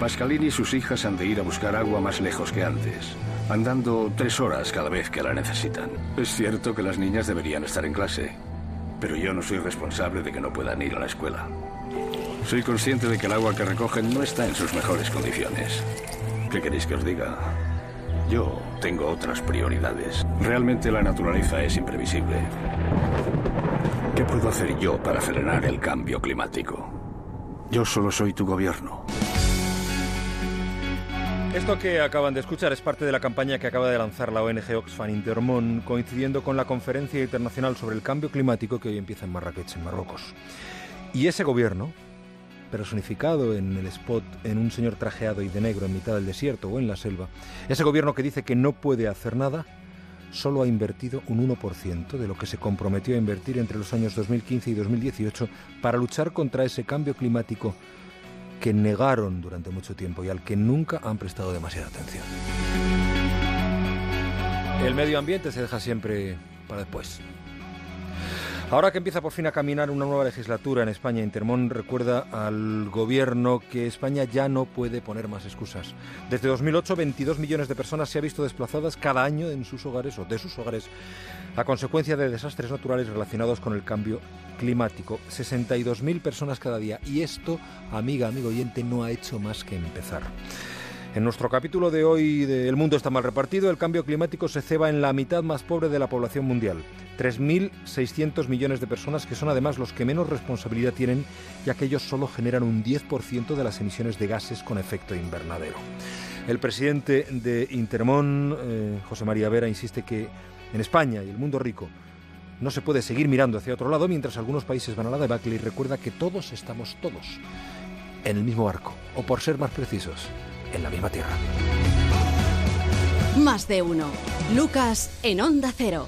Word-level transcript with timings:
Pascalini 0.00 0.46
y 0.46 0.50
sus 0.50 0.72
hijas 0.72 1.04
han 1.04 1.18
de 1.18 1.26
ir 1.26 1.38
a 1.40 1.42
buscar 1.42 1.76
agua 1.76 2.00
más 2.00 2.22
lejos 2.22 2.50
que 2.52 2.64
antes, 2.64 3.14
andando 3.50 4.10
tres 4.16 4.40
horas 4.40 4.72
cada 4.72 4.88
vez 4.88 5.10
que 5.10 5.22
la 5.22 5.34
necesitan. 5.34 5.90
Es 6.16 6.34
cierto 6.34 6.74
que 6.74 6.82
las 6.82 6.96
niñas 6.96 7.26
deberían 7.26 7.64
estar 7.64 7.84
en 7.84 7.92
clase, 7.92 8.32
pero 8.98 9.14
yo 9.14 9.34
no 9.34 9.42
soy 9.42 9.58
responsable 9.58 10.22
de 10.22 10.32
que 10.32 10.40
no 10.40 10.54
puedan 10.54 10.80
ir 10.80 10.94
a 10.96 11.00
la 11.00 11.06
escuela. 11.06 11.46
Soy 12.46 12.62
consciente 12.62 13.08
de 13.08 13.18
que 13.18 13.26
el 13.26 13.34
agua 13.34 13.54
que 13.54 13.66
recogen 13.66 14.14
no 14.14 14.22
está 14.22 14.46
en 14.46 14.54
sus 14.54 14.72
mejores 14.72 15.10
condiciones. 15.10 15.82
¿Qué 16.50 16.62
queréis 16.62 16.86
que 16.86 16.94
os 16.94 17.04
diga? 17.04 17.36
Yo 18.30 18.58
tengo 18.80 19.06
otras 19.06 19.42
prioridades. 19.42 20.24
Realmente 20.40 20.90
la 20.90 21.02
naturaleza 21.02 21.62
es 21.62 21.76
imprevisible. 21.76 22.40
¿Qué 24.16 24.24
puedo 24.24 24.48
hacer 24.48 24.78
yo 24.78 24.96
para 25.02 25.20
frenar 25.20 25.66
el 25.66 25.78
cambio 25.78 26.22
climático? 26.22 26.90
Yo 27.70 27.84
solo 27.84 28.10
soy 28.10 28.32
tu 28.32 28.46
gobierno. 28.46 29.04
Esto 31.54 31.80
que 31.80 32.00
acaban 32.00 32.32
de 32.32 32.38
escuchar 32.38 32.72
es 32.72 32.80
parte 32.80 33.04
de 33.04 33.10
la 33.10 33.18
campaña 33.18 33.58
que 33.58 33.66
acaba 33.66 33.90
de 33.90 33.98
lanzar 33.98 34.32
la 34.32 34.40
ONG 34.40 34.72
Oxfam 34.76 35.10
Intermón, 35.10 35.82
coincidiendo 35.84 36.44
con 36.44 36.56
la 36.56 36.64
Conferencia 36.64 37.20
Internacional 37.20 37.76
sobre 37.76 37.96
el 37.96 38.02
Cambio 38.02 38.30
Climático 38.30 38.78
que 38.78 38.88
hoy 38.88 38.98
empieza 38.98 39.24
en 39.24 39.32
Marrakech, 39.32 39.74
en 39.74 39.82
Marruecos. 39.82 40.32
Y 41.12 41.26
ese 41.26 41.42
gobierno, 41.42 41.92
personificado 42.70 43.56
en 43.56 43.76
el 43.76 43.88
spot 43.88 44.22
en 44.44 44.58
un 44.58 44.70
señor 44.70 44.94
trajeado 44.94 45.42
y 45.42 45.48
de 45.48 45.60
negro 45.60 45.86
en 45.86 45.94
mitad 45.94 46.14
del 46.14 46.24
desierto 46.24 46.68
o 46.68 46.78
en 46.78 46.86
la 46.86 46.94
selva, 46.94 47.26
ese 47.68 47.82
gobierno 47.82 48.14
que 48.14 48.22
dice 48.22 48.44
que 48.44 48.54
no 48.54 48.70
puede 48.70 49.08
hacer 49.08 49.34
nada, 49.34 49.66
solo 50.30 50.62
ha 50.62 50.68
invertido 50.68 51.20
un 51.26 51.48
1% 51.48 52.10
de 52.10 52.28
lo 52.28 52.38
que 52.38 52.46
se 52.46 52.58
comprometió 52.58 53.16
a 53.16 53.18
invertir 53.18 53.58
entre 53.58 53.76
los 53.76 53.92
años 53.92 54.14
2015 54.14 54.70
y 54.70 54.74
2018 54.74 55.48
para 55.82 55.98
luchar 55.98 56.32
contra 56.32 56.62
ese 56.62 56.84
cambio 56.84 57.14
climático 57.14 57.74
que 58.60 58.72
negaron 58.72 59.40
durante 59.40 59.70
mucho 59.70 59.96
tiempo 59.96 60.22
y 60.22 60.28
al 60.28 60.42
que 60.42 60.54
nunca 60.54 61.00
han 61.02 61.18
prestado 61.18 61.52
demasiada 61.52 61.88
atención. 61.88 62.22
El 64.84 64.94
medio 64.94 65.18
ambiente 65.18 65.50
se 65.50 65.62
deja 65.62 65.80
siempre 65.80 66.36
para 66.68 66.82
después. 66.82 67.20
Ahora 68.70 68.92
que 68.92 68.98
empieza 68.98 69.20
por 69.20 69.32
fin 69.32 69.48
a 69.48 69.52
caminar 69.52 69.90
una 69.90 70.04
nueva 70.04 70.22
legislatura 70.22 70.84
en 70.84 70.88
España, 70.88 71.24
Intermón 71.24 71.70
recuerda 71.70 72.28
al 72.30 72.88
gobierno 72.88 73.58
que 73.58 73.88
España 73.88 74.22
ya 74.22 74.48
no 74.48 74.64
puede 74.64 75.02
poner 75.02 75.26
más 75.26 75.44
excusas. 75.44 75.92
Desde 76.30 76.46
2008, 76.46 76.94
22 76.94 77.40
millones 77.40 77.66
de 77.66 77.74
personas 77.74 78.08
se 78.08 78.18
han 78.18 78.22
visto 78.22 78.44
desplazadas 78.44 78.96
cada 78.96 79.24
año 79.24 79.50
en 79.50 79.64
sus 79.64 79.84
hogares 79.86 80.20
o 80.20 80.24
de 80.24 80.38
sus 80.38 80.56
hogares 80.56 80.88
a 81.56 81.64
consecuencia 81.64 82.16
de 82.16 82.28
desastres 82.28 82.70
naturales 82.70 83.08
relacionados 83.08 83.58
con 83.58 83.74
el 83.74 83.82
cambio 83.82 84.20
climático. 84.56 85.18
62.000 85.28 86.20
personas 86.20 86.60
cada 86.60 86.78
día. 86.78 87.00
Y 87.04 87.22
esto, 87.22 87.58
amiga, 87.90 88.28
amigo 88.28 88.50
oyente, 88.50 88.84
no 88.84 89.02
ha 89.02 89.10
hecho 89.10 89.40
más 89.40 89.64
que 89.64 89.74
empezar. 89.74 90.22
En 91.12 91.24
nuestro 91.24 91.48
capítulo 91.48 91.90
de 91.90 92.04
hoy 92.04 92.44
de 92.44 92.68
El 92.68 92.76
mundo 92.76 92.96
está 92.96 93.10
mal 93.10 93.24
repartido, 93.24 93.68
el 93.68 93.76
cambio 93.76 94.04
climático 94.04 94.46
se 94.46 94.62
ceba 94.62 94.88
en 94.90 95.00
la 95.00 95.12
mitad 95.12 95.42
más 95.42 95.64
pobre 95.64 95.88
de 95.88 95.98
la 95.98 96.08
población 96.08 96.44
mundial. 96.44 96.84
3.600 97.18 98.46
millones 98.46 98.78
de 98.78 98.86
personas 98.86 99.26
que 99.26 99.34
son 99.34 99.48
además 99.48 99.76
los 99.76 99.92
que 99.92 100.04
menos 100.04 100.30
responsabilidad 100.30 100.92
tienen, 100.92 101.24
ya 101.66 101.74
que 101.74 101.86
ellos 101.86 102.02
solo 102.02 102.28
generan 102.28 102.62
un 102.62 102.84
10% 102.84 103.56
de 103.56 103.64
las 103.64 103.80
emisiones 103.80 104.20
de 104.20 104.28
gases 104.28 104.62
con 104.62 104.78
efecto 104.78 105.16
invernadero. 105.16 105.74
El 106.46 106.60
presidente 106.60 107.26
de 107.28 107.66
Intermón, 107.72 108.56
eh, 108.60 109.00
José 109.08 109.24
María 109.24 109.48
Vera, 109.48 109.66
insiste 109.66 110.04
que 110.04 110.28
en 110.72 110.80
España 110.80 111.24
y 111.24 111.28
el 111.28 111.38
mundo 111.38 111.58
rico 111.58 111.88
no 112.60 112.70
se 112.70 112.82
puede 112.82 113.02
seguir 113.02 113.26
mirando 113.26 113.58
hacia 113.58 113.74
otro 113.74 113.88
lado 113.88 114.06
mientras 114.06 114.36
algunos 114.36 114.64
países 114.64 114.94
van 114.94 115.08
a 115.08 115.10
la 115.10 115.18
debacle 115.18 115.56
y 115.56 115.58
recuerda 115.58 115.98
que 115.98 116.12
todos 116.12 116.52
estamos 116.52 116.96
todos 117.02 117.40
en 118.24 118.36
el 118.36 118.44
mismo 118.44 118.64
barco, 118.64 118.94
o 119.16 119.22
por 119.22 119.40
ser 119.40 119.58
más 119.58 119.70
precisos, 119.70 120.28
en 120.72 120.82
la 120.82 120.90
misma 120.90 121.10
tierra. 121.10 121.36
Más 123.36 123.68
de 123.68 123.82
uno. 123.82 124.06
Lucas 124.54 125.10
en 125.22 125.40
Onda 125.40 125.72
Cero. 125.76 125.98